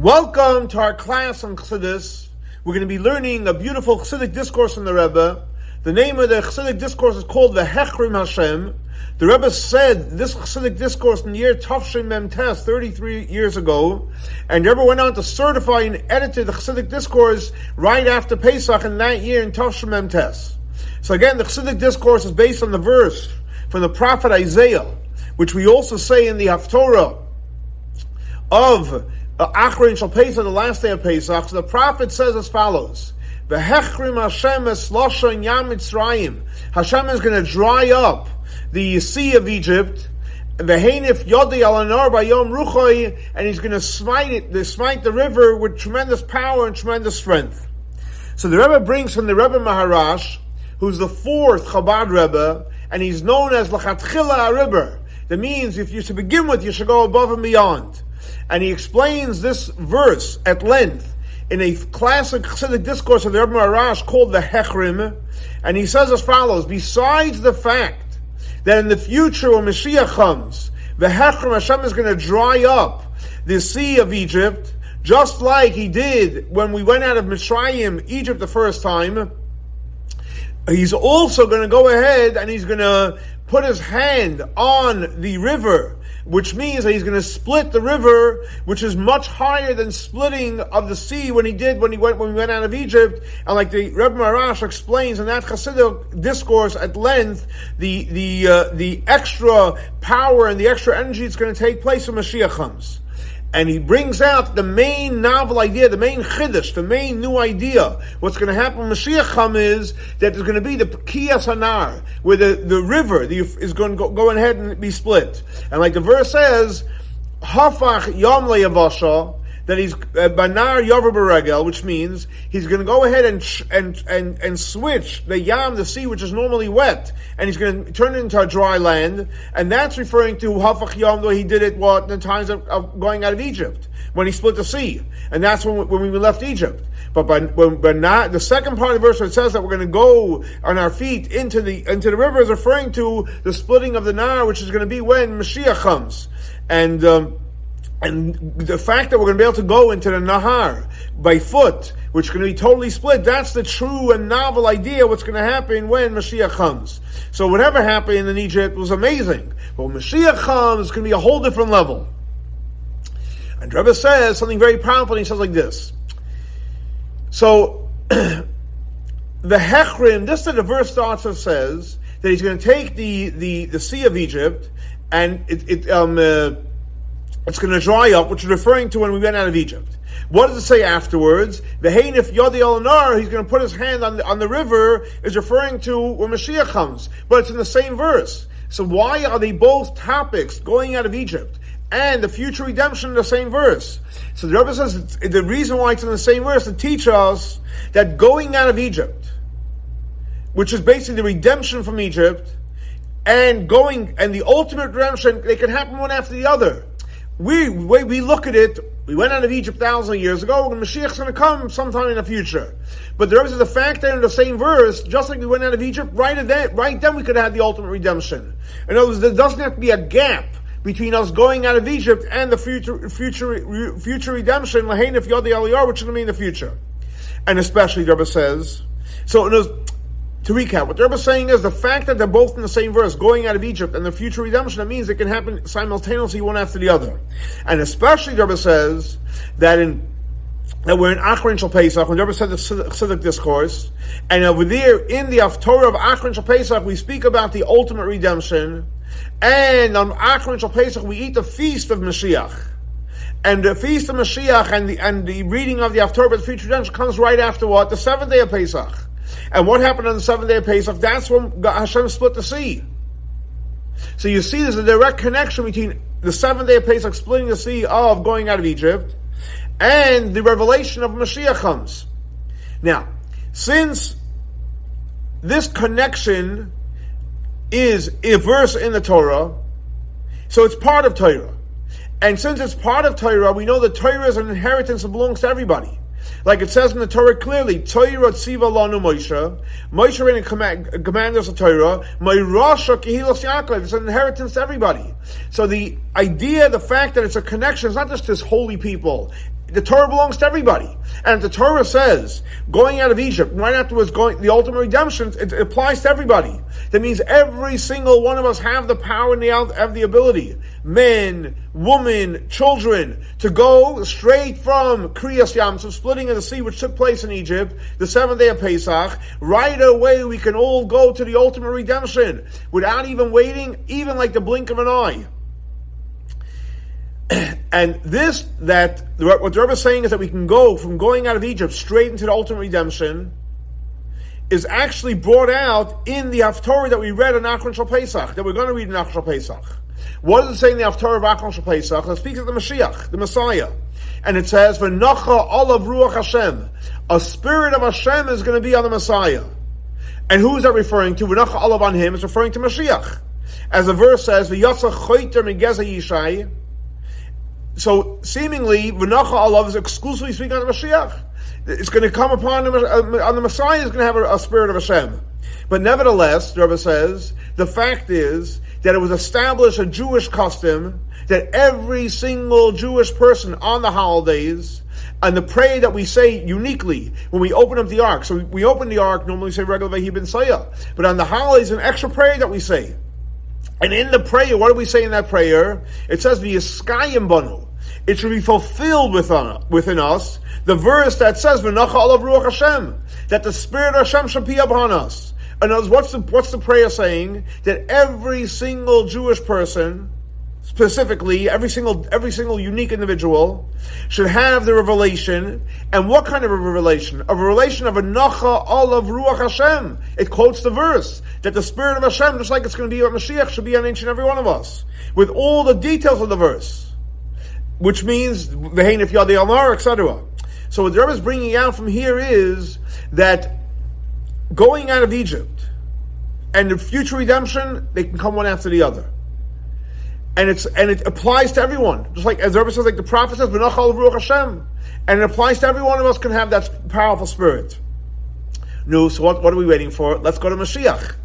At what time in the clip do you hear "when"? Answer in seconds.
69.50-69.64, 76.50-76.72, 91.30-91.44, 91.80-91.92, 92.18-92.30, 102.08-102.16, 108.80-108.90, 134.12-134.26, 135.64-135.88, 135.88-136.02, 137.40-137.80, 145.00-145.38, 155.88-156.12, 159.84-159.96, 179.00-179.12, 186.00-186.30, 242.08-242.18, 261.30-261.62, 377.30-377.40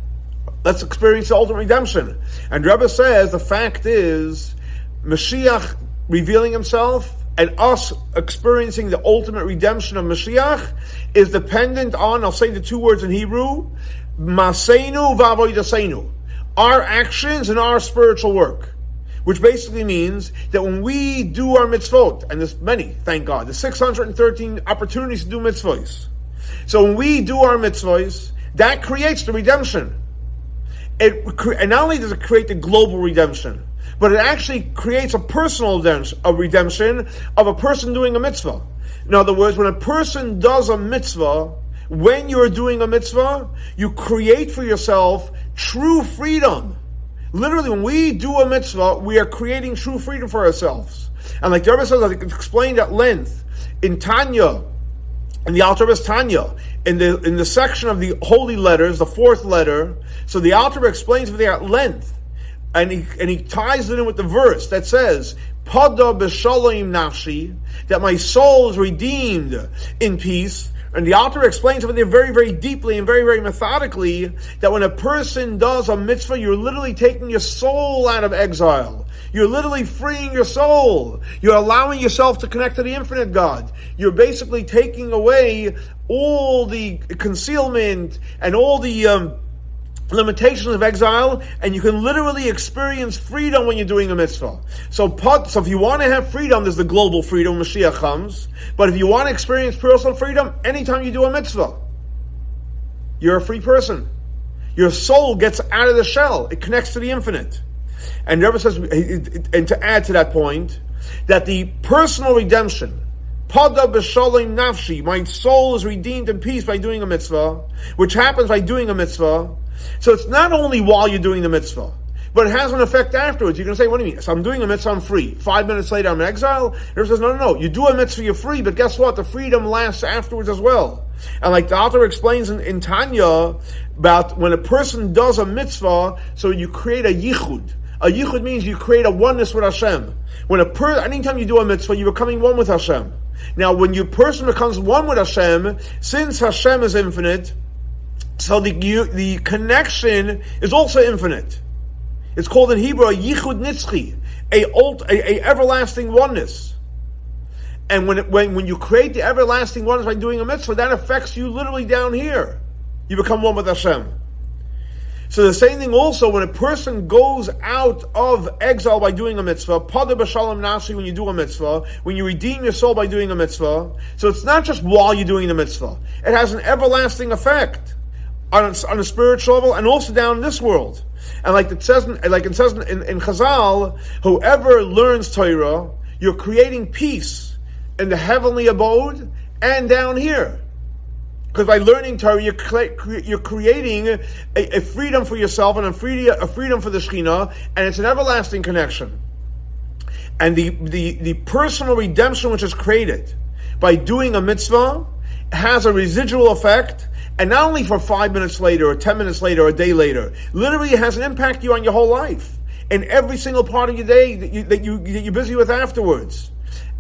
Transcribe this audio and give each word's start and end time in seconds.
Let's 0.63 0.84
experience 0.84 1.30
the 1.30 1.36
ultimate 1.36 1.60
redemption. 1.60 2.19
And 2.51 2.66
Rebbe 2.66 2.88
says 2.90 3.31
the 3.31 3.40
fact 3.40 3.86
is 3.86 4.56
Mashiach 5.04 5.75
revealing 6.09 6.51
himself 6.51 7.23
and 7.38 7.53
us 7.57 7.94
experiencing 8.17 8.89
the 8.89 9.01
ultimate 9.06 9.45
redemption 9.45 9.95
of 9.95 10.03
Mashiach 10.03 10.73
is 11.13 11.31
dependent 11.31 11.95
on, 11.95 12.25
I'll 12.25 12.33
say 12.33 12.50
the 12.50 12.59
two 12.59 12.79
words 12.79 13.03
in 13.03 13.11
Hebrew, 13.11 13.71
Masenu 14.19 15.17
v'avoidasenu. 15.17 16.11
Our 16.57 16.81
actions 16.81 17.50
and 17.50 17.57
our 17.57 17.79
spiritual 17.79 18.33
work. 18.33 18.75
Which 19.23 19.41
basically 19.41 19.83
means 19.83 20.33
that 20.51 20.63
when 20.63 20.81
we 20.81 21.23
do 21.23 21.56
our 21.56 21.67
mitzvot, 21.67 22.29
and 22.31 22.41
there's 22.41 22.59
many, 22.59 22.95
thank 23.03 23.25
God, 23.25 23.47
there's 23.47 23.59
613 23.59 24.62
opportunities 24.65 25.23
to 25.23 25.29
do 25.29 25.39
mitzvahs. 25.39 26.07
So 26.65 26.83
when 26.83 26.95
we 26.95 27.21
do 27.21 27.38
our 27.39 27.57
mitzvahs, 27.57 28.31
that 28.55 28.81
creates 28.81 29.23
the 29.23 29.33
redemption. 29.33 30.01
It, 31.00 31.25
and 31.57 31.69
not 31.69 31.83
only 31.83 32.00
does 32.00 32.12
it 32.12 32.21
create 32.21 32.47
the 32.47 32.55
global 32.55 32.97
redemption, 32.97 33.69
but 34.00 34.13
it 34.13 34.18
actually 34.18 34.62
creates 34.74 35.13
a 35.13 35.19
personal 35.19 35.81
redemption 35.81 37.07
of 37.38 37.48
a 37.48 37.54
person 37.54 37.94
doing 37.94 38.16
a 38.16 38.19
mitzvah. 38.19 38.62
In 39.06 39.13
other 39.13 39.34
words, 39.34 39.57
when 39.57 39.68
a 39.68 39.74
person 39.74 40.40
does 40.40 40.69
a 40.69 40.78
mitzvah, 40.78 41.54
when 41.90 42.30
you're 42.30 42.50
doing 42.50 42.81
a 42.81 42.88
mitzvah, 42.88 43.50
you 43.75 43.92
create 43.92 44.51
for 44.51 44.63
yourself 44.63 45.31
true 45.56 46.04
freedom. 46.04 46.78
Literally, 47.31 47.69
when 47.69 47.84
we 47.84 48.13
do 48.13 48.40
a 48.40 48.48
mitzvah, 48.48 49.00
we 49.00 49.19
are 49.19 49.25
creating 49.25 49.75
true 49.75 50.00
freedom 50.00 50.30
for 50.30 50.46
ourselves. 50.46 51.10
And 51.42 51.51
like 51.51 51.63
the 51.63 51.72
Rebbe 51.72 51.86
says, 51.86 52.01
I 52.01 52.12
explained 52.12 52.80
at 52.80 52.92
length 52.94 53.44
in 53.81 54.00
Tanya, 54.00 54.63
in 55.46 55.54
the 55.54 55.62
Alter 55.62 55.94
Tanya, 55.96 56.56
in 56.86 56.98
the 56.98 57.19
in 57.22 57.38
the 57.38 57.46
section 57.46 57.90
of 57.90 58.00
the 58.00 58.18
holy 58.22 58.56
letters, 58.56 59.00
the 59.00 59.06
fourth 59.06 59.44
letter. 59.44 59.96
So 60.25 60.40
the 60.40 60.54
Alter 60.54 60.86
explains 60.88 61.31
there 61.31 61.54
at 61.54 61.66
length 61.66 62.19
and 62.74 62.92
he, 62.92 63.06
and 63.19 63.30
he 63.30 63.42
ties 63.42 63.89
it 63.89 63.98
in 63.98 64.06
with 64.06 64.18
the 64.18 64.24
verse 64.24 64.69
that 64.69 64.86
says, 64.86 65.36
Pada 65.66 66.18
nafshi, 66.18 67.56
that 67.88 68.01
my 68.01 68.16
soul 68.16 68.69
is 68.69 68.77
redeemed 68.77 69.69
in 70.00 70.17
peace. 70.17 70.72
And 70.91 71.05
the 71.05 71.13
author 71.13 71.43
explains 71.43 71.84
over 71.84 71.93
there 71.93 72.05
very, 72.05 72.34
very 72.34 72.51
deeply 72.51 72.98
and 72.98 73.05
very, 73.05 73.22
very 73.22 73.41
methodically 73.41 74.32
that 74.62 74.72
when 74.72 74.82
a 74.82 74.89
person 74.89 75.60
does 75.60 75.88
a 75.88 75.96
mitzvah, 75.96 76.39
you're 76.39 76.55
literally 76.55 76.96
taking 76.96 77.29
your 77.29 77.39
soul 77.39 78.08
out 78.08 78.24
of 78.24 78.34
exile. 78.34 79.05
You're 79.32 79.48
literally 79.48 79.84
freeing 79.84 80.34
your 80.34 80.46
soul. 80.46 81.22
You're 81.41 81.55
allowing 81.55 82.00
yourself 82.00 82.39
to 82.39 82.48
connect 82.48 82.77
to 82.77 82.84
the 82.84 82.96
infinite 82.96 83.32
God. 83.32 83.72
You're 83.98 84.12
basically 84.12 84.63
taking 84.63 85.12
away 85.12 85.75
all 86.08 86.65
the 86.65 86.98
concealment 86.98 88.17
and 88.41 88.55
all 88.55 88.79
the 88.79 89.05
um, 89.05 89.36
limitations 90.12 90.74
of 90.74 90.84
exile, 90.84 91.42
and 91.62 91.75
you 91.75 91.82
can 91.82 92.01
literally 92.04 92.50
experience 92.50 93.18
freedom 93.18 93.68
when 93.68 93.78
you're 93.78 93.88
doing 93.88 94.12
a 94.12 94.16
mitzvah. 94.16 94.60
So, 94.89 95.16
so 95.48 95.62
if 95.62 95.68
you 95.68 95.78
want 95.78 96.01
to 96.01 96.10
have 96.10 96.32
freedom, 96.32 96.63
there's 96.63 96.75
the 96.75 96.84
global 96.84 97.22
freedom, 97.22 97.58
when 97.58 97.63
Mashiach 97.63 97.94
comes. 97.94 98.48
But 98.75 98.89
if 98.89 98.98
you 98.98 99.08
want 99.08 99.28
to 99.28 99.34
experience 99.34 99.75
personal 99.75 100.16
freedom, 100.16 100.54
anytime 100.63 101.04
you 101.04 101.12
do 101.12 101.25
a 101.25 101.32
mitzvah, 101.32 101.75
you're 103.20 103.38
a 103.38 103.42
free 103.42 103.62
person. 103.62 104.10
Your 104.75 104.92
soul 104.92 105.36
gets 105.36 105.60
out 105.72 105.89
of 105.89 105.96
the 105.96 106.04
shell; 106.04 106.48
it 106.48 106.62
connects 106.62 106.94
to 106.94 107.00
the 107.00 107.12
infinite. 107.12 107.62
And 108.25 108.42
Rebbe 108.42 108.60
says, 108.60 108.78
and 108.78 109.68
to 109.68 109.84
add 109.84 110.06
to 110.06 110.13
that 110.13 110.32
point, 110.32 110.80
that 111.28 111.46
the 111.46 111.66
personal 111.82 112.36
redemption, 112.36 113.01
Pada 113.50 113.92
b'shalim 113.92 114.56
nafshi, 114.56 115.04
my 115.04 115.24
soul 115.24 115.75
is 115.75 115.84
redeemed 115.84 116.30
in 116.30 116.39
peace 116.39 116.63
by 116.63 116.78
doing 116.78 117.01
a 117.01 117.08
mitzvah, 117.08 117.63
which 117.96 118.13
happens 118.13 118.48
by 118.48 118.60
doing 118.60 118.92
a 118.92 118.94
mitzvah. 118.94 119.56
So 120.00 120.13
it's 120.13 120.27
not 120.27 120.51
only 120.51 120.81
while 120.81 121.07
you're 121.07 121.19
doing 121.19 121.41
the 121.41 121.50
mitzvah, 121.50 121.91
but 122.33 122.48
it 122.48 122.51
has 122.51 122.71
an 122.71 122.81
effect 122.81 123.15
afterwards. 123.15 123.57
You're 123.57 123.65
going 123.65 123.75
to 123.75 123.83
say, 123.83 123.88
what 123.88 124.00
do 124.00 124.05
you 124.05 124.13
mean? 124.13 124.21
So 124.21 124.31
I'm 124.31 124.43
doing 124.43 124.62
a 124.62 124.67
mitzvah, 124.67 124.91
I'm 124.91 125.01
free. 125.01 125.33
Five 125.36 125.67
minutes 125.67 125.91
later, 125.91 126.09
I'm 126.09 126.21
in 126.21 126.27
exile. 126.27 126.71
He 126.71 127.05
says, 127.05 127.19
no, 127.19 127.36
no, 127.36 127.53
no. 127.53 127.59
You 127.59 127.69
do 127.69 127.88
a 127.88 127.95
mitzvah, 127.95 128.24
you're 128.24 128.33
free, 128.33 128.62
but 128.62 128.75
guess 128.75 129.00
what? 129.00 129.15
The 129.15 129.24
freedom 129.24 129.65
lasts 129.65 130.03
afterwards 130.03 130.50
as 130.50 130.59
well. 130.59 131.05
And 131.41 131.51
like 131.51 131.69
the 131.69 131.77
author 131.77 132.05
explains 132.05 132.50
in, 132.50 132.59
in 132.62 132.79
Tanya 132.79 133.55
about 133.98 134.38
when 134.38 134.53
a 134.53 134.57
person 134.57 135.12
does 135.12 135.39
a 135.39 135.45
mitzvah, 135.45 136.21
so 136.36 136.51
you 136.51 136.69
create 136.69 137.05
a 137.05 137.09
yichud. 137.09 137.74
A 138.01 138.07
yichud 138.07 138.43
means 138.43 138.65
you 138.65 138.77
create 138.77 139.05
a 139.05 139.12
oneness 139.12 139.53
with 139.53 139.63
Hashem. 139.63 140.15
When 140.48 140.62
a 140.62 140.65
per, 140.65 141.00
anytime 141.00 141.38
you 141.38 141.45
do 141.45 141.57
a 141.57 141.65
mitzvah, 141.65 141.98
you're 141.98 142.12
becoming 142.12 142.39
one 142.39 142.55
with 142.55 142.67
Hashem. 142.67 143.12
Now, 143.57 143.74
when 143.74 143.93
your 143.93 144.05
person 144.05 144.45
becomes 144.45 144.79
one 144.79 145.07
with 145.07 145.17
Hashem, 145.17 145.79
since 146.00 146.39
Hashem 146.39 146.83
is 146.83 146.95
infinite, 146.95 147.53
so 148.39 148.60
the, 148.60 148.72
the 148.72 149.38
connection 149.39 150.41
is 150.62 150.72
also 150.72 151.01
infinite. 151.01 151.62
It's 152.36 152.48
called 152.48 152.72
in 152.72 152.77
Hebrew 152.79 153.08
a 153.08 153.13
yichud 153.13 153.60
nitzchi, 153.60 154.17
a, 154.51 154.63
a, 154.63 155.34
a 155.34 155.41
everlasting 155.41 156.12
oneness. 156.12 156.74
And 157.89 158.08
when, 158.08 158.19
it, 158.19 158.29
when, 158.29 158.55
when 158.55 158.65
you 158.65 158.77
create 158.77 159.13
the 159.13 159.24
everlasting 159.24 159.84
ones 159.84 160.05
by 160.05 160.13
doing 160.13 160.39
a 160.39 160.46
mitzvah, 160.46 160.75
that 160.75 160.91
affects 160.91 161.36
you 161.36 161.50
literally 161.50 161.86
down 161.86 162.13
here. 162.13 162.62
You 163.10 163.17
become 163.17 163.41
one 163.41 163.55
with 163.55 163.65
Hashem. 163.65 164.13
So 165.27 165.43
the 165.46 165.53
same 165.53 165.77
thing 165.77 165.93
also 165.93 166.29
when 166.29 166.41
a 166.41 166.48
person 166.48 167.08
goes 167.08 167.50
out 167.62 168.03
of 168.15 168.50
exile 168.62 169.00
by 169.00 169.12
doing 169.12 169.38
a 169.38 169.43
mitzvah, 169.43 169.81
pada 169.81 170.17
b'shalom 170.17 170.60
nafshi 170.60 170.96
when 170.96 171.05
you 171.05 171.12
do 171.12 171.27
a 171.27 171.34
mitzvah, 171.34 171.81
when 172.03 172.15
you 172.15 172.25
redeem 172.25 172.63
your 172.63 172.74
soul 172.74 172.96
by 172.96 173.05
doing 173.05 173.29
a 173.31 173.36
mitzvah. 173.36 173.96
So 174.15 174.29
it's 174.29 174.43
not 174.43 174.63
just 174.63 174.81
while 174.81 175.13
you're 175.13 175.25
doing 175.25 175.48
the 175.48 175.53
mitzvah; 175.53 176.00
it 176.25 176.34
has 176.34 176.53
an 176.53 176.62
everlasting 176.62 177.31
effect 177.31 177.96
on 178.51 178.65
a, 178.65 178.88
on 178.88 179.00
a 179.00 179.03
spiritual 179.03 179.56
level 179.56 179.74
and 179.75 179.88
also 179.88 180.13
down 180.13 180.38
in 180.38 180.41
this 180.41 180.62
world. 180.62 181.03
And 181.44 181.53
like 181.53 181.72
it 181.72 181.84
says, 181.84 182.08
like 182.08 182.46
it 182.46 182.56
says 182.56 182.74
in, 182.74 183.03
in 183.03 183.20
Chazal, 183.20 184.00
whoever 184.24 184.84
learns 184.84 185.34
Torah, 185.34 185.91
you're 186.20 186.36
creating 186.36 186.88
peace 186.88 187.58
in 187.98 188.10
the 188.10 188.18
heavenly 188.18 188.68
abode 188.68 189.32
and 189.62 189.89
down 189.89 190.18
here. 190.18 190.60
Because 191.48 191.65
by 191.65 191.79
learning 191.79 192.18
Torah, 192.18 192.41
you're, 192.41 192.53
cre- 192.53 193.20
you're 193.24 193.39
creating 193.39 194.08
a, 194.08 194.20
a, 194.56 194.82
freedom 194.82 195.25
for 195.25 195.36
yourself 195.36 195.77
and 195.77 195.88
a, 195.88 195.94
free- 195.94 196.29
a 196.29 196.48
freedom 196.48 196.79
for 196.79 196.91
the 196.91 197.00
Shekhinah, 197.00 197.53
and 197.75 197.88
it's 197.88 197.98
an 197.98 198.06
everlasting 198.06 198.62
connection. 198.62 199.20
And 200.39 200.56
the, 200.56 200.70
the, 200.70 201.13
the 201.13 201.34
personal 201.34 201.96
redemption 201.96 202.51
which 202.51 202.63
is 202.63 202.74
created 202.74 203.34
by 203.79 203.96
doing 203.96 204.36
a 204.36 204.41
mitzvah 204.41 205.06
has 205.51 205.86
a 205.86 205.91
residual 205.91 206.51
effect, 206.51 207.09
and 207.39 207.50
not 207.50 207.65
only 207.65 207.84
for 207.84 207.98
five 207.98 208.34
minutes 208.34 208.60
later, 208.60 208.88
or 208.88 208.96
ten 208.96 209.17
minutes 209.17 209.41
later, 209.41 209.63
or 209.63 209.69
a 209.69 209.74
day 209.74 209.93
later, 209.93 210.34
literally 210.53 210.89
it 210.89 211.00
has 211.00 211.17
an 211.17 211.24
impact 211.24 211.63
you 211.63 211.74
on 211.74 211.84
your 211.84 211.93
whole 211.93 212.10
life, 212.10 212.58
and 212.91 213.05
every 213.05 213.38
single 213.38 213.63
part 213.63 213.89
of 213.89 213.98
your 213.98 214.05
day 214.05 214.36
that, 214.36 214.51
you, 214.53 214.63
that, 214.63 214.84
you, 214.84 215.00
that 215.00 215.22
you're 215.22 215.34
busy 215.34 215.55
with 215.55 215.72
afterwards. 215.72 216.51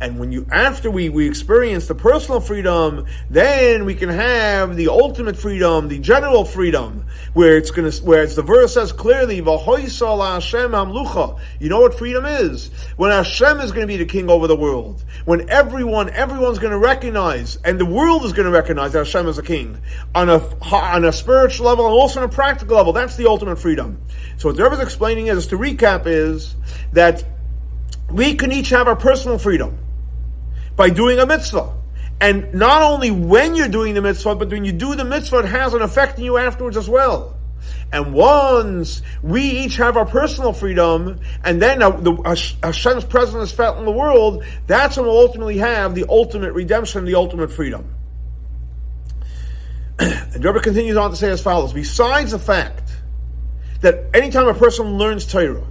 And 0.01 0.17
when 0.17 0.31
you, 0.31 0.47
after 0.49 0.89
we, 0.89 1.09
we 1.09 1.27
experience 1.27 1.87
the 1.87 1.95
personal 1.95 2.39
freedom, 2.39 3.05
then 3.29 3.83
we 3.83 3.95
can 3.95 4.07
have 4.07 4.77
the 4.77 4.87
ultimate 4.87 5.35
freedom, 5.35 5.89
the 5.89 5.99
general 5.99 6.45
freedom, 6.45 7.05
where 7.33 7.57
it's 7.57 7.69
gonna, 7.69 7.91
where 8.03 8.23
it's 8.23 8.35
the 8.35 8.41
verse 8.41 8.75
says 8.75 8.93
clearly, 8.93 9.35
You 9.35 9.43
know 11.69 11.81
what 11.81 11.97
freedom 11.97 12.25
is? 12.25 12.69
When 12.95 13.11
Hashem 13.11 13.59
is 13.59 13.73
gonna 13.73 13.87
be 13.87 13.97
the 13.97 14.05
king 14.05 14.29
over 14.29 14.47
the 14.47 14.55
world. 14.55 15.03
When 15.25 15.49
everyone, 15.49 16.09
everyone's 16.11 16.59
gonna 16.59 16.79
recognize, 16.79 17.57
and 17.65 17.77
the 17.77 17.85
world 17.85 18.23
is 18.23 18.31
gonna 18.31 18.51
recognize 18.51 18.93
that 18.93 18.99
Hashem 18.99 19.27
is 19.27 19.37
a 19.37 19.43
king. 19.43 19.81
On 20.15 20.29
a, 20.29 20.37
on 20.73 21.03
a 21.03 21.11
spiritual 21.11 21.65
level 21.65 21.85
and 21.85 21.93
also 21.93 22.21
on 22.21 22.25
a 22.25 22.31
practical 22.31 22.77
level. 22.77 22.93
That's 22.93 23.17
the 23.17 23.27
ultimate 23.27 23.59
freedom. 23.59 24.01
So 24.37 24.47
what 24.47 24.55
the 24.55 24.63
Rebbe 24.63 24.75
is 24.75 24.81
explaining 24.81 25.27
is, 25.27 25.47
to 25.47 25.57
recap 25.57 26.03
is, 26.05 26.55
that 26.93 27.25
we 28.11 28.35
can 28.35 28.51
each 28.51 28.69
have 28.69 28.87
our 28.87 28.95
personal 28.95 29.37
freedom 29.37 29.77
by 30.75 30.89
doing 30.89 31.19
a 31.19 31.25
mitzvah. 31.25 31.73
And 32.21 32.53
not 32.53 32.81
only 32.81 33.11
when 33.11 33.55
you're 33.55 33.69
doing 33.69 33.93
the 33.93 34.01
mitzvah, 34.01 34.35
but 34.35 34.49
when 34.49 34.65
you 34.65 34.71
do 34.71 34.95
the 34.95 35.05
mitzvah, 35.05 35.39
it 35.39 35.45
has 35.45 35.73
an 35.73 35.81
effect 35.81 36.17
on 36.17 36.25
you 36.25 36.37
afterwards 36.37 36.75
as 36.75 36.89
well. 36.89 37.37
And 37.91 38.13
once 38.13 39.01
we 39.21 39.41
each 39.41 39.77
have 39.77 39.97
our 39.97 40.05
personal 40.05 40.53
freedom, 40.53 41.19
and 41.43 41.61
then 41.61 41.79
the, 41.79 42.57
Hashem's 42.61 43.05
presence 43.05 43.49
is 43.49 43.55
felt 43.55 43.77
in 43.77 43.85
the 43.85 43.91
world, 43.91 44.43
that's 44.67 44.97
when 44.97 45.05
we'll 45.05 45.17
ultimately 45.17 45.57
have 45.57 45.95
the 45.95 46.05
ultimate 46.09 46.53
redemption, 46.53 47.05
the 47.05 47.15
ultimate 47.15 47.51
freedom. 47.51 47.95
and 49.99 50.43
Rebbe 50.43 50.59
continues 50.59 50.97
on 50.97 51.09
to 51.09 51.15
say 51.15 51.29
as 51.29 51.41
follows: 51.41 51.73
Besides 51.73 52.31
the 52.31 52.39
fact 52.39 52.91
that 53.81 54.05
anytime 54.13 54.47
a 54.47 54.53
person 54.53 54.97
learns 54.97 55.25
Torah 55.25 55.65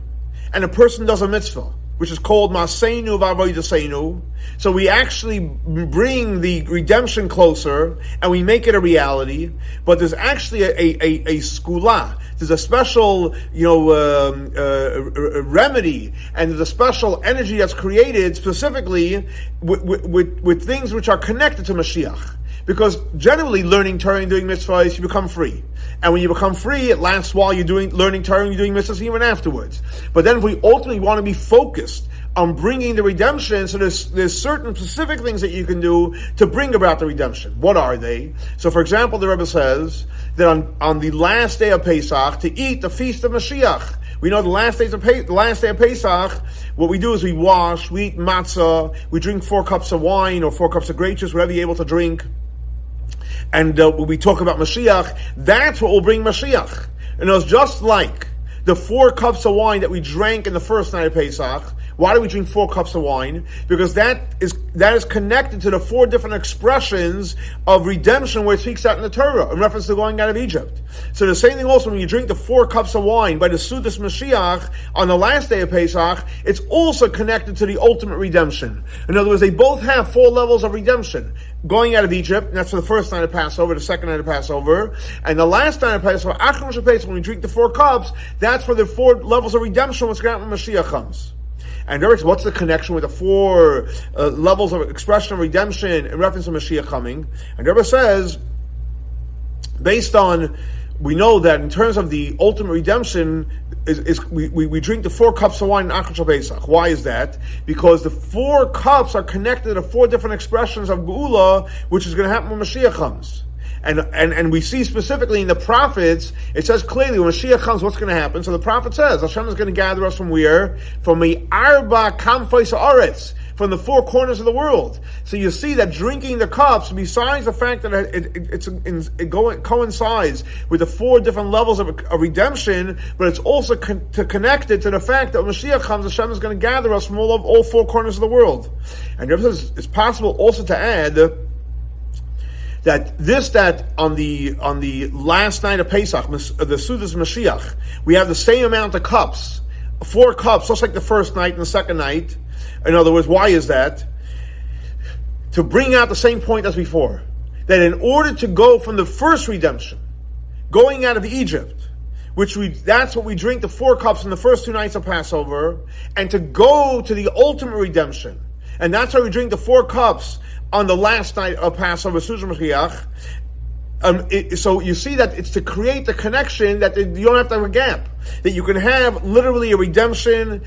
and 0.53 0.65
a 0.65 0.69
person 0.69 1.07
does 1.07 1.23
a 1.23 1.29
mitzvah, 1.29 1.73
which 1.99 2.11
is 2.11 2.19
called 2.19 2.53
Maseinu 2.53 3.19
Vavoidasenu. 3.19 4.23
So 4.57 4.73
we 4.73 4.89
actually 4.89 5.41
bring 5.41 6.41
the 6.41 6.63
redemption 6.63 7.29
closer 7.29 7.99
and 8.23 8.31
we 8.31 8.43
make 8.43 8.67
it 8.67 8.75
a 8.75 8.81
reality. 8.81 9.53
But 9.85 9.99
there's 9.99 10.15
actually 10.15 10.63
a, 10.63 10.71
a, 10.71 10.97
a, 11.01 11.15
a 11.27 11.39
skula. 11.39 12.19
There's 12.39 12.51
a 12.51 12.59
special, 12.59 13.35
you 13.53 13.65
know, 13.65 13.93
um, 13.93 14.53
uh, 14.57 15.43
remedy 15.43 16.15
and 16.35 16.51
there's 16.51 16.61
a 16.61 16.67
special 16.67 17.21
energy 17.25 17.57
that's 17.57 17.75
created 17.75 18.37
specifically 18.37 19.27
with, 19.61 19.83
with, 19.83 20.41
with 20.41 20.65
things 20.65 20.95
which 20.95 21.09
are 21.09 21.19
connected 21.19 21.67
to 21.67 21.75
Mashiach. 21.75 22.38
Because 22.69 22.99
generally, 23.17 23.63
learning 23.63 23.97
Torah 23.97 24.21
and 24.21 24.29
doing 24.29 24.45
mitzvahs, 24.45 24.95
you 24.95 25.01
become 25.01 25.27
free. 25.27 25.65
And 26.03 26.13
when 26.13 26.21
you 26.21 26.29
become 26.29 26.55
free, 26.55 26.91
it 26.91 26.99
lasts 26.99 27.35
while 27.35 27.51
you're 27.51 27.65
doing 27.65 27.89
learning 27.95 28.25
Torah 28.25 28.43
and 28.43 28.53
you're 28.53 28.59
doing 28.59 28.75
mitzvahs 28.75 29.01
even 29.01 29.23
afterwards. 29.23 29.81
But 30.13 30.27
then 30.27 30.37
if 30.37 30.43
we 30.43 30.61
ultimately 30.63 31.01
want 31.01 31.17
to 31.17 31.23
be 31.23 31.33
focused 31.33 32.11
on 32.37 32.55
bringing 32.55 32.95
the 32.95 33.03
redemption, 33.03 33.69
so 33.69 33.79
there's, 33.79 34.11
there's 34.11 34.39
certain 34.39 34.75
specific 34.75 35.21
things 35.21 35.41
that 35.41 35.51
you 35.51 35.65
can 35.65 35.81
do 35.81 36.15
to 36.37 36.47
bring 36.47 36.75
about 36.75 36.99
the 36.99 37.07
redemption. 37.07 37.59
What 37.59 37.79
are 37.79 37.97
they? 37.97 38.35
So 38.59 38.71
for 38.71 38.83
example, 38.83 39.19
the 39.19 39.29
Rebbe 39.29 39.47
says 39.47 40.07
that 40.37 40.47
on, 40.47 40.77
on 40.79 40.99
the 40.99 41.11
last 41.13 41.59
day 41.59 41.71
of 41.71 41.83
Pesach, 41.83 42.41
to 42.41 42.55
eat 42.55 42.83
the 42.83 42.91
feast 42.91 43.25
of 43.25 43.33
Mashiach, 43.33 43.97
we 44.21 44.29
know 44.29 44.43
the 44.43 44.51
last 44.51 44.79
days 44.79 44.93
of 44.93 45.03
the 45.03 45.25
last 45.31 45.63
day 45.63 45.71
of 45.71 45.79
Pesach, 45.79 46.33
what 46.77 46.91
we 46.91 46.99
do 46.99 47.15
is 47.15 47.25
we 47.25 47.33
wash, 47.33 47.91
we 47.91 48.09
eat 48.09 48.19
matzah, 48.19 48.95
we 49.11 49.21
drink 49.21 49.43
four 49.43 49.65
cups 49.65 49.91
of 49.91 50.03
wine 50.03 50.43
or 50.43 50.53
four 50.53 50.69
cups 50.69 50.91
of 50.91 50.99
grape 50.99 51.17
juice, 51.17 51.33
whatever 51.33 51.53
you're 51.53 51.63
able 51.63 51.75
to 51.75 51.85
drink. 51.87 52.27
And 53.53 53.79
uh, 53.79 53.91
when 53.91 54.09
we 54.09 54.19
talk 54.19 54.41
about 54.41 54.59
Mashiach, 54.59 55.19
that's 55.37 55.81
what 55.81 55.91
will 55.91 56.01
bring 56.01 56.23
Mashiach. 56.23 56.89
And 57.19 57.29
it 57.29 57.33
was 57.33 57.45
just 57.45 57.83
like 57.83 58.29
the 58.65 58.77
four 58.77 59.11
cups 59.11 59.47
of 59.47 59.55
wine 59.55 59.81
that 59.81 59.91
we 59.91 60.01
drank 60.01 60.47
in 60.47 60.53
the 60.53 60.61
first 60.61 60.93
night 60.93 61.07
of 61.07 61.15
Pesach, 61.15 61.75
why 61.99 62.15
do 62.15 62.21
we 62.21 62.29
drink 62.29 62.47
four 62.47 62.69
cups 62.69 62.95
of 62.95 63.03
wine? 63.03 63.45
Because 63.67 63.95
that 63.95 64.37
is 64.41 64.57
that 64.77 64.95
is 64.95 65.05
connected 65.05 65.61
to 65.63 65.71
the 65.71 65.81
four 65.81 66.07
different 66.07 66.37
expressions 66.37 67.35
of 67.67 67.87
redemption 67.87 68.45
where 68.45 68.55
it 68.55 68.61
speaks 68.61 68.87
out 68.87 68.97
in 68.97 69.03
the 69.03 69.11
Torah 69.11 69.51
in 69.53 69.59
reference 69.59 69.89
to 69.89 69.97
going 69.97 70.21
out 70.21 70.31
of 70.31 70.37
Egypt. 70.37 70.81
So 71.13 71.27
the 71.27 71.35
same 71.35 71.57
thing 71.57 71.67
also 71.67 71.91
when 71.91 71.99
you 71.99 72.07
drink 72.07 72.29
the 72.29 72.37
four 72.37 72.69
cups 72.69 72.95
of 72.95 73.03
wine 73.03 73.39
by 73.39 73.49
the 73.49 73.57
Sudas 73.57 73.99
Mashiach 73.99 74.71
on 74.95 75.09
the 75.09 75.19
last 75.19 75.51
day 75.51 75.61
of 75.61 75.71
Pesach, 75.71 76.25
it's 76.45 76.61
also 76.71 77.09
connected 77.09 77.57
to 77.57 77.67
the 77.67 77.79
ultimate 77.79 78.19
redemption. 78.19 78.85
In 79.09 79.17
other 79.17 79.31
words, 79.31 79.41
they 79.41 79.51
both 79.51 79.83
have 79.83 80.13
four 80.13 80.29
levels 80.29 80.63
of 80.63 80.75
redemption. 80.75 81.35
Going 81.67 81.97
out 81.97 82.05
of 82.05 82.13
Egypt, 82.13 82.55
that's 82.55 82.71
for 82.71 82.77
the 82.77 82.87
first 82.87 83.11
night 83.11 83.25
of 83.25 83.33
Passover, 83.33 83.75
the 83.75 83.81
second 83.81 84.09
night 84.09 84.21
of 84.21 84.27
Passover, 84.27 84.97
and 85.25 85.37
the 85.37 85.47
last 85.47 85.83
night 85.83 85.97
of 85.97 86.03
Passover, 86.03 86.39
Achron 86.39 86.85
Pesach, 86.85 87.09
when 87.09 87.17
we 87.17 87.21
drink 87.21 87.43
the 87.43 87.49
four 87.49 87.73
cups, 87.73 88.13
that's 88.39 88.65
for 88.65 88.77
the 88.77 88.87
four 88.87 89.17
levels 89.17 89.57
of 89.57 89.63
redemption 89.63 90.07
when 90.07 90.17
Mashiach 90.17 90.85
comes. 90.85 91.33
And 91.89 92.03
Derek, 92.03 92.23
what's 92.23 92.45
the 92.45 92.53
connection 92.53 92.95
with 92.95 93.03
the 93.03 93.09
four 93.09 93.89
uh, 94.17 94.29
levels 94.29 94.73
of 94.73 94.83
expression 94.91 95.33
of 95.35 95.41
redemption 95.41 96.07
in 96.07 96.19
reference 96.19 96.45
to 96.45 96.51
Mashiach 96.51 96.87
coming? 96.87 97.27
And 97.57 97.67
Rebbe 97.67 97.83
says, 97.83 98.39
based 99.81 100.15
on 100.15 100.57
we 101.01 101.15
know 101.15 101.39
that 101.41 101.61
in 101.61 101.71
terms 101.71 101.97
of 101.97 102.11
the 102.11 102.37
ultimate 102.41 102.73
redemption, 102.73 103.51
is, 103.87 104.01
is 104.01 104.25
we, 104.27 104.49
we, 104.49 104.67
we, 104.67 104.81
drink 104.81 105.05
the 105.05 105.11
four 105.11 105.33
cups 105.33 105.61
of 105.61 105.69
wine 105.69 105.87
in 105.87 105.91
Achar 105.93 106.27
Pesach. 106.27 106.67
Why 106.67 106.89
is 106.89 107.05
that? 107.05 107.39
Because 107.67 108.03
the 108.03 108.11
four 108.11 108.69
cups 108.71 109.15
are 109.15 109.23
connected 109.23 109.75
to 109.75 109.83
four 109.83 110.09
different 110.09 110.35
expressions 110.35 110.91
of 110.91 111.01
Geula, 111.01 111.71
which 111.89 112.07
is 112.07 112.15
going 112.15 112.29
to 112.29 112.35
happen 112.35 112.51
when 112.51 112.59
Mashiach 112.59 112.93
comes. 112.93 113.45
And, 113.83 114.01
and, 114.01 114.33
and 114.33 114.53
we 114.53 114.61
see 114.61 114.85
specifically 114.85 115.41
in 115.41 115.49
the 115.49 115.55
prophets, 115.55 116.33
it 116.55 116.67
says 116.67 116.83
clearly 116.83 117.19
when 117.19 117.31
Mashiach 117.31 117.61
comes, 117.61 117.83
what's 117.83 117.97
going 117.97 118.09
to 118.09 118.21
happen? 118.21 118.43
So 118.43 118.53
the 118.53 118.59
prophet 118.59 118.95
says, 118.95 119.21
Hashem 119.21 119.49
is 119.49 119.55
going 119.55 119.67
to 119.67 119.73
gather 119.73 120.05
us 120.05 120.17
from 120.17 120.31
where? 120.31 120.79
From 121.03 121.21
the 121.21 121.47
Arba 121.53 122.17
Kamfais 122.19 122.77
Aretz, 122.77 123.35
from 123.57 123.71
the 123.71 123.79
four 123.79 124.05
corners 124.05 124.41
of 124.41 124.47
the 124.47 124.53
world. 124.53 125.01
So 125.25 125.37
you 125.37 125.51
see 125.51 125.75
that 125.75 125.93
drinking 125.93 126.39
the 126.39 126.49
cups, 126.49 126.93
besides 126.93 127.47
the 127.47 127.53
fact 127.53 127.83
that 127.83 127.93
it, 127.93 128.37
it, 128.37 129.11
it, 129.19 129.31
go, 129.31 129.57
coincides 129.59 130.45
with 130.69 130.81
the 130.81 130.87
four 130.87 131.21
different 131.21 131.51
levels 131.51 131.79
of, 131.79 131.89
of 131.89 132.21
redemption, 132.21 132.99
but 133.17 133.29
it's 133.29 133.41
also 133.41 133.77
con- 133.77 134.09
to 134.13 134.25
connected 134.25 134.83
to 134.83 134.91
the 134.91 135.01
fact 135.01 135.33
that 135.33 135.43
when 135.43 135.53
Mashiach 135.53 135.83
comes, 135.83 136.05
Hashem 136.05 136.31
is 136.31 136.39
going 136.39 136.59
to 136.59 136.61
gather 136.61 136.93
us 136.93 137.07
from 137.07 137.19
all 137.19 137.35
of 137.35 137.45
all 137.45 137.63
four 137.63 137.87
corners 137.87 138.17
of 138.17 138.21
the 138.21 138.29
world. 138.29 138.71
And 139.19 139.31
it's 139.31 139.87
possible 139.87 140.31
also 140.39 140.65
to 140.65 140.77
add 140.77 141.15
that 142.85 143.19
this 143.19 143.51
that 143.51 143.93
on 143.99 144.15
the 144.15 144.57
on 144.61 144.81
the 144.81 145.09
last 145.09 145.63
night 145.63 145.81
of 145.81 145.89
Pesach, 145.89 146.27
uh, 146.27 146.29
the 146.29 146.77
Sudas 146.77 147.15
Mashiach, 147.15 147.75
we 148.05 148.15
have 148.15 148.29
the 148.29 148.35
same 148.35 148.65
amount 148.65 148.95
of 148.95 149.03
cups, 149.03 149.61
four 150.05 150.35
cups, 150.35 150.69
just 150.69 150.83
like 150.83 150.95
the 150.95 151.01
first 151.01 151.35
night 151.35 151.53
and 151.53 151.61
the 151.61 151.67
second 151.67 151.97
night. 151.97 152.37
In 152.87 152.95
other 152.95 153.13
words, 153.13 153.27
why 153.27 153.49
is 153.49 153.67
that? 153.69 154.05
To 155.53 155.63
bring 155.63 155.95
out 155.95 156.09
the 156.09 156.17
same 156.17 156.41
point 156.41 156.67
as 156.67 156.77
before, 156.77 157.23
that 157.67 157.83
in 157.83 157.95
order 157.95 158.35
to 158.35 158.47
go 158.47 158.79
from 158.79 158.97
the 158.97 159.07
first 159.07 159.49
redemption, 159.49 159.99
going 160.71 161.05
out 161.05 161.17
of 161.17 161.25
Egypt, 161.25 161.89
which 162.35 162.57
we 162.57 162.69
that's 162.69 163.17
what 163.17 163.25
we 163.25 163.35
drink 163.35 163.63
the 163.63 163.69
four 163.69 163.97
cups 163.97 164.23
in 164.23 164.31
the 164.31 164.37
first 164.37 164.65
two 164.65 164.73
nights 164.73 164.95
of 164.95 165.05
Passover, 165.05 165.81
and 166.17 166.31
to 166.31 166.39
go 166.39 167.03
to 167.03 167.15
the 167.15 167.29
ultimate 167.35 167.77
redemption, 167.77 168.41
and 168.79 168.95
that's 168.95 169.15
why 169.15 169.21
we 169.21 169.31
drink 169.31 169.51
the 169.51 169.59
four 169.59 169.85
cups 169.85 170.39
on 170.73 170.87
the 170.87 170.97
last 170.97 171.37
night 171.37 171.57
of 171.57 171.77
Passover, 171.77 172.19
Sudas 172.19 172.45
Mashiach. 172.45 173.07
Um, 174.01 174.29
it, 174.31 174.59
so 174.59 174.81
you 174.81 174.95
see 174.95 175.17
that 175.17 175.37
it's 175.37 175.51
to 175.51 175.61
create 175.61 176.07
the 176.07 176.15
connection 176.15 176.81
that 176.81 176.97
you 176.97 177.25
don't 177.25 177.37
have 177.37 177.49
to 177.49 177.55
have 177.55 177.65
a 177.65 177.69
gap. 177.69 178.09
That 178.43 178.53
you 178.53 178.63
can 178.63 178.77
have 178.77 179.25
literally 179.25 179.73
a 179.73 179.77
redemption 179.77 180.63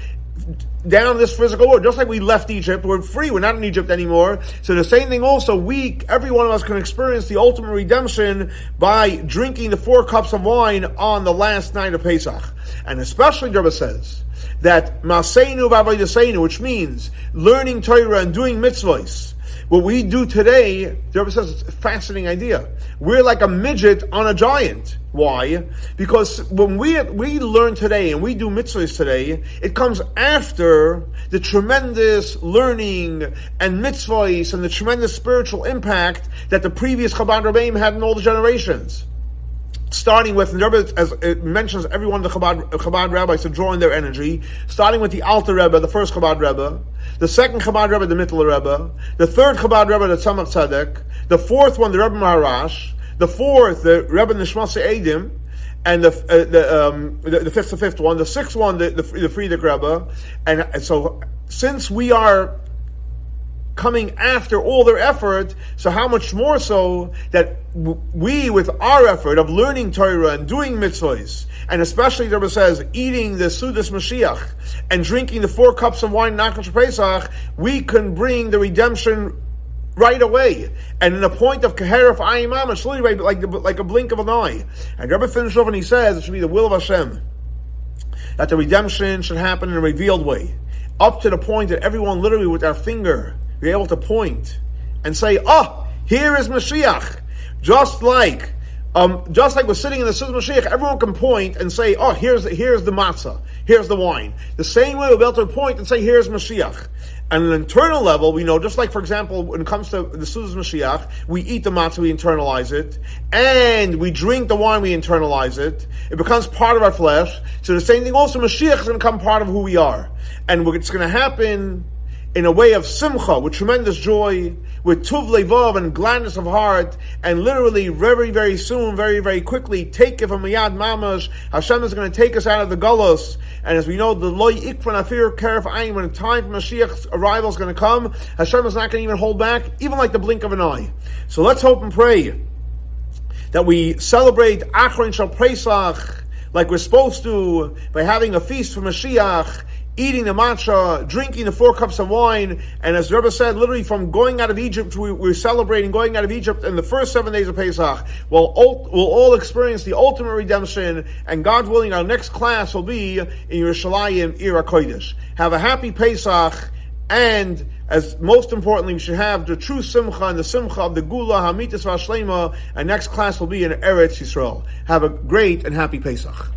down 0.87 1.17
this 1.17 1.37
physical 1.37 1.69
world. 1.69 1.83
Just 1.83 1.97
like 1.97 2.07
we 2.07 2.19
left 2.19 2.49
Egypt, 2.49 2.83
we're 2.83 3.01
free. 3.01 3.31
We're 3.31 3.39
not 3.39 3.55
in 3.55 3.63
Egypt 3.63 3.89
anymore. 3.89 4.41
So 4.63 4.73
the 4.73 4.83
same 4.83 5.09
thing 5.09 5.23
also, 5.23 5.55
we, 5.55 5.99
every 6.09 6.31
one 6.31 6.45
of 6.45 6.51
us 6.51 6.63
can 6.63 6.77
experience 6.77 7.27
the 7.27 7.37
ultimate 7.37 7.71
redemption 7.71 8.51
by 8.79 9.17
drinking 9.17 9.69
the 9.69 9.77
four 9.77 10.03
cups 10.05 10.33
of 10.33 10.43
wine 10.43 10.85
on 10.97 11.23
the 11.23 11.33
last 11.33 11.73
night 11.73 11.93
of 11.93 12.03
Pesach. 12.03 12.43
And 12.85 12.99
especially, 12.99 13.51
Rebbe 13.51 13.71
says, 13.71 14.23
that 14.61 15.03
Maseinu 15.03 15.69
Vavaydasenu, 15.69 16.41
which 16.41 16.59
means 16.59 17.11
learning 17.33 17.81
Torah 17.81 18.21
and 18.21 18.33
doing 18.33 18.57
mitzvahs, 18.57 19.30
what 19.71 19.85
we 19.85 20.03
do 20.03 20.25
today, 20.25 20.83
the 20.83 21.19
Rebbe 21.19 21.31
says 21.31 21.49
it's 21.49 21.61
a 21.61 21.71
fascinating 21.71 22.27
idea. 22.27 22.67
We're 22.99 23.23
like 23.23 23.41
a 23.41 23.47
midget 23.47 24.03
on 24.11 24.27
a 24.27 24.33
giant. 24.33 24.97
Why? 25.13 25.63
Because 25.95 26.43
when 26.51 26.77
we 26.77 27.01
we 27.03 27.39
learn 27.39 27.75
today 27.75 28.11
and 28.11 28.21
we 28.21 28.35
do 28.35 28.49
mitzvahs 28.49 28.97
today, 28.97 29.43
it 29.61 29.73
comes 29.73 30.01
after 30.17 31.07
the 31.29 31.39
tremendous 31.39 32.35
learning 32.43 33.33
and 33.61 33.81
mitzvahs 33.81 34.53
and 34.53 34.61
the 34.61 34.67
tremendous 34.67 35.15
spiritual 35.15 35.63
impact 35.63 36.27
that 36.49 36.63
the 36.63 36.69
previous 36.69 37.13
Chabad 37.13 37.43
Rebbeim 37.43 37.77
had 37.77 37.93
in 37.93 38.03
all 38.03 38.13
the 38.13 38.21
generations 38.21 39.05
starting 39.91 40.35
with, 40.35 40.51
and 40.51 40.61
the 40.61 40.69
Rebbe 40.69 40.91
as 40.97 41.11
it 41.21 41.43
mentions 41.43 41.85
every 41.87 42.07
one 42.07 42.25
of 42.25 42.31
the 42.31 42.39
Chabad, 42.39 42.71
Chabad 42.71 43.11
rabbis 43.11 43.41
to 43.43 43.49
draw 43.49 43.73
in 43.73 43.79
their 43.79 43.91
energy, 43.91 44.41
starting 44.67 45.01
with 45.01 45.11
the 45.11 45.21
Alter 45.21 45.53
Rebbe, 45.53 45.79
the 45.79 45.87
first 45.87 46.13
Chabad 46.13 46.39
Rebbe, 46.39 46.81
the 47.19 47.27
second 47.27 47.61
Chabad 47.61 47.91
Rebbe, 47.91 48.05
the 48.05 48.15
Mittler 48.15 48.53
Rebbe, 48.53 48.91
the 49.17 49.27
third 49.27 49.57
Chabad 49.57 49.89
Rebbe, 49.89 50.07
the 50.07 50.15
Tzemach 50.15 50.47
Tzedek, 50.47 51.03
the 51.27 51.37
fourth 51.37 51.77
one, 51.77 51.91
the 51.91 51.99
Rebbe 51.99 52.15
Maharash, 52.15 52.93
the 53.17 53.27
fourth, 53.27 53.83
the 53.83 54.03
Rebbe 54.03 54.33
Nishmas 54.33 54.81
Edim, 54.81 55.31
and 55.85 56.03
the 56.03 56.09
uh, 56.09 56.45
the, 56.45 56.87
um, 56.87 57.21
the, 57.21 57.39
the 57.39 57.51
fifth, 57.51 57.71
the 57.71 57.77
fifth 57.77 57.99
one, 57.99 58.17
the 58.17 58.25
sixth 58.25 58.55
one, 58.55 58.77
the 58.77 58.91
the, 58.91 59.01
the 59.01 59.27
Frierdiker 59.27 59.63
Rebbe, 59.63 60.07
and 60.45 60.83
so 60.83 61.21
since 61.49 61.91
we 61.91 62.11
are 62.11 62.59
coming 63.75 64.11
after 64.17 64.61
all 64.61 64.83
their 64.83 64.97
effort, 64.97 65.55
so 65.75 65.89
how 65.89 66.07
much 66.07 66.33
more 66.33 66.59
so 66.59 67.13
that 67.31 67.57
we, 67.73 68.49
with 68.49 68.69
our 68.81 69.07
effort 69.07 69.37
of 69.37 69.49
learning 69.49 69.91
Torah 69.91 70.33
and 70.33 70.47
doing 70.47 70.73
mitzvahs, 70.73 71.45
and 71.69 71.81
especially 71.81 72.27
the 72.27 72.37
Rebbe 72.37 72.49
says, 72.49 72.83
eating 72.93 73.37
the 73.37 73.45
Sudas 73.45 73.91
Mashiach 73.91 74.53
and 74.89 75.03
drinking 75.03 75.41
the 75.41 75.47
four 75.47 75.73
cups 75.73 76.03
of 76.03 76.11
wine 76.11 76.35
Nachal 76.35 76.71
Pesach, 76.73 77.31
we 77.57 77.81
can 77.81 78.13
bring 78.13 78.49
the 78.49 78.59
redemption 78.59 79.41
right 79.95 80.21
away. 80.21 80.69
And 80.99 81.15
in 81.15 81.21
the 81.21 81.29
point 81.29 81.63
of 81.63 81.75
Keherif 81.75 82.17
Ayimam, 82.17 82.71
it's 82.71 82.85
literally 82.85 83.15
like, 83.15 83.41
like 83.41 83.79
a 83.79 83.83
blink 83.83 84.11
of 84.11 84.19
an 84.19 84.29
eye. 84.29 84.65
And 84.97 85.09
Rebbe 85.09 85.27
finished 85.27 85.57
off 85.57 85.67
and 85.67 85.75
he 85.75 85.81
says, 85.81 86.17
it 86.17 86.23
should 86.23 86.33
be 86.33 86.39
the 86.39 86.47
will 86.47 86.65
of 86.65 86.81
Hashem 86.81 87.21
that 88.37 88.49
the 88.49 88.57
redemption 88.57 89.21
should 89.21 89.37
happen 89.37 89.69
in 89.69 89.75
a 89.75 89.81
revealed 89.81 90.25
way. 90.25 90.55
Up 90.99 91.21
to 91.21 91.29
the 91.29 91.37
point 91.37 91.69
that 91.69 91.83
everyone 91.83 92.21
literally 92.21 92.47
with 92.47 92.61
their 92.61 92.73
finger 92.73 93.37
be 93.61 93.69
able 93.69 93.85
to 93.87 93.97
point 93.97 94.59
and 95.03 95.15
say, 95.15 95.39
oh, 95.45 95.87
here 96.05 96.35
is 96.35 96.49
Mashiach. 96.49 97.21
Just 97.61 98.01
like, 98.01 98.53
um, 98.93 99.23
just 99.31 99.55
like 99.55 99.67
we're 99.67 99.75
sitting 99.75 100.01
in 100.01 100.05
the 100.05 100.11
Sudas 100.11 100.31
Mashiach, 100.31 100.65
everyone 100.65 100.99
can 100.99 101.13
point 101.13 101.55
and 101.55 101.71
say, 101.71 101.95
oh, 101.95 102.11
here's, 102.11 102.43
here's 102.43 102.83
the 102.83 102.91
matzah, 102.91 103.39
here's 103.65 103.87
the 103.87 103.95
wine. 103.95 104.33
The 104.57 104.63
same 104.63 104.97
way 104.97 105.07
we'll 105.07 105.17
be 105.17 105.23
able 105.23 105.47
to 105.47 105.47
point 105.47 105.77
and 105.77 105.87
say, 105.87 106.01
here's 106.01 106.27
Mashiach. 106.27 106.87
And 107.29 107.45
an 107.45 107.53
internal 107.53 108.01
level, 108.01 108.33
we 108.33 108.43
know, 108.43 108.59
just 108.59 108.77
like, 108.77 108.91
for 108.91 108.99
example, 108.99 109.45
when 109.45 109.61
it 109.61 109.67
comes 109.67 109.89
to 109.91 110.03
the 110.03 110.25
Sudas 110.25 110.53
Mashiach, 110.53 111.09
we 111.29 111.41
eat 111.43 111.63
the 111.63 111.69
matzah, 111.69 111.99
we 111.99 112.11
internalize 112.11 112.73
it, 112.73 112.99
and 113.31 113.95
we 113.95 114.11
drink 114.11 114.49
the 114.49 114.57
wine, 114.57 114.81
we 114.81 114.91
internalize 114.91 115.57
it. 115.57 115.87
It 116.09 116.17
becomes 116.17 116.47
part 116.47 116.75
of 116.75 116.83
our 116.83 116.91
flesh. 116.91 117.33
So 117.61 117.73
the 117.73 117.79
same 117.79 118.03
thing 118.03 118.13
also, 118.13 118.41
Mashiach 118.41 118.79
is 118.79 118.87
going 118.87 118.99
to 118.99 119.05
become 119.05 119.19
part 119.19 119.41
of 119.41 119.47
who 119.47 119.59
we 119.59 119.77
are. 119.77 120.09
And 120.49 120.67
it's 120.67 120.89
going 120.89 121.07
to 121.07 121.07
happen 121.07 121.85
in 122.33 122.45
a 122.45 122.51
way 122.51 122.71
of 122.73 122.85
simcha, 122.85 123.39
with 123.39 123.53
tremendous 123.53 123.97
joy, 123.97 124.55
with 124.83 125.05
tuv 125.05 125.27
levav 125.27 125.75
and 125.75 125.93
gladness 125.93 126.37
of 126.37 126.45
heart, 126.45 126.95
and 127.23 127.43
literally 127.43 127.89
very, 127.89 128.31
very 128.31 128.55
soon, 128.55 128.95
very, 128.95 129.19
very 129.19 129.41
quickly, 129.41 129.83
take 129.85 130.21
it 130.21 130.27
from 130.27 130.41
Miyad 130.41 130.73
Mamash. 130.75 131.29
Hashem 131.51 131.83
is 131.83 131.93
going 131.93 132.09
to 132.09 132.15
take 132.15 132.37
us 132.37 132.47
out 132.47 132.61
of 132.61 132.69
the 132.69 132.77
gullus. 132.77 133.35
And 133.65 133.77
as 133.77 133.85
we 133.85 133.97
know, 133.97 134.13
the 134.13 134.31
loy 134.31 134.53
ikvan 134.53 134.99
afir 134.99 135.35
keref 135.35 135.63
ayin, 135.63 135.93
when 135.93 136.07
the 136.07 136.13
time 136.13 136.45
for 136.45 136.49
Mashiach's 136.51 137.05
arrival 137.11 137.49
is 137.49 137.57
going 137.57 137.73
to 137.73 137.79
come, 137.79 138.13
Hashem 138.37 138.65
is 138.65 138.75
not 138.75 138.91
going 138.91 139.01
to 139.01 139.03
even 139.03 139.17
hold 139.17 139.37
back, 139.37 139.65
even 139.81 139.97
like 139.97 140.13
the 140.13 140.19
blink 140.19 140.43
of 140.43 140.53
an 140.53 140.61
eye. 140.61 140.93
So 141.27 141.43
let's 141.43 141.61
hope 141.61 141.83
and 141.83 141.91
pray 141.91 142.39
that 143.51 143.65
we 143.65 143.97
celebrate 143.97 144.61
Achron 144.71 145.13
Shal 145.13 145.27
Pesach 145.27 146.23
like 146.53 146.69
we're 146.69 146.77
supposed 146.77 147.23
to 147.23 147.75
by 147.93 148.03
having 148.03 148.35
a 148.35 148.39
feast 148.39 148.73
for 148.73 148.81
Mashiach 148.81 149.63
eating 149.97 150.23
the 150.23 150.33
matzah, 150.33 151.07
drinking 151.07 151.45
the 151.45 151.51
four 151.51 151.73
cups 151.73 151.99
of 151.99 152.09
wine, 152.09 152.61
and 152.81 152.95
as 152.95 153.11
Rebbe 153.11 153.29
said, 153.29 153.55
literally 153.55 153.83
from 153.83 154.11
going 154.11 154.39
out 154.39 154.49
of 154.49 154.57
Egypt, 154.57 154.95
we, 154.95 155.11
we're 155.11 155.33
celebrating 155.33 155.91
going 155.91 156.15
out 156.15 156.23
of 156.23 156.31
Egypt 156.31 156.63
in 156.63 156.75
the 156.75 156.83
first 156.83 157.11
seven 157.11 157.33
days 157.33 157.47
of 157.47 157.55
Pesach. 157.55 158.05
We'll 158.29 158.45
all, 158.45 158.89
we'll 158.91 159.07
all 159.07 159.33
experience 159.33 159.83
the 159.83 159.97
ultimate 159.97 160.33
redemption, 160.33 161.05
and 161.27 161.43
God 161.43 161.67
willing, 161.67 161.93
our 161.93 162.03
next 162.03 162.29
class 162.29 162.73
will 162.73 162.83
be 162.83 163.19
in 163.19 163.27
Yerushalayim, 163.49 164.41
Ira 164.41 164.63
Kodesh. 164.63 165.13
Have 165.35 165.53
a 165.53 165.59
happy 165.59 165.91
Pesach, 165.91 166.71
and 167.09 167.65
as 167.89 168.17
most 168.21 168.53
importantly, 168.53 168.93
we 168.93 168.99
should 168.99 169.15
have 169.15 169.45
the 169.45 169.57
true 169.57 169.81
simcha 169.81 170.23
and 170.23 170.39
the 170.39 170.45
simcha 170.45 170.81
of 170.81 170.95
the 170.95 171.01
Geula 171.01 171.41
Hamitas 171.41 171.83
Vashlema, 171.85 172.55
and 172.73 172.87
next 172.87 173.09
class 173.09 173.41
will 173.41 173.47
be 173.47 173.65
in 173.65 173.71
Eretz 173.71 174.21
Yisrael. 174.21 174.63
Have 174.85 175.03
a 175.03 175.09
great 175.09 175.65
and 175.65 175.75
happy 175.75 175.99
Pesach. 175.99 176.53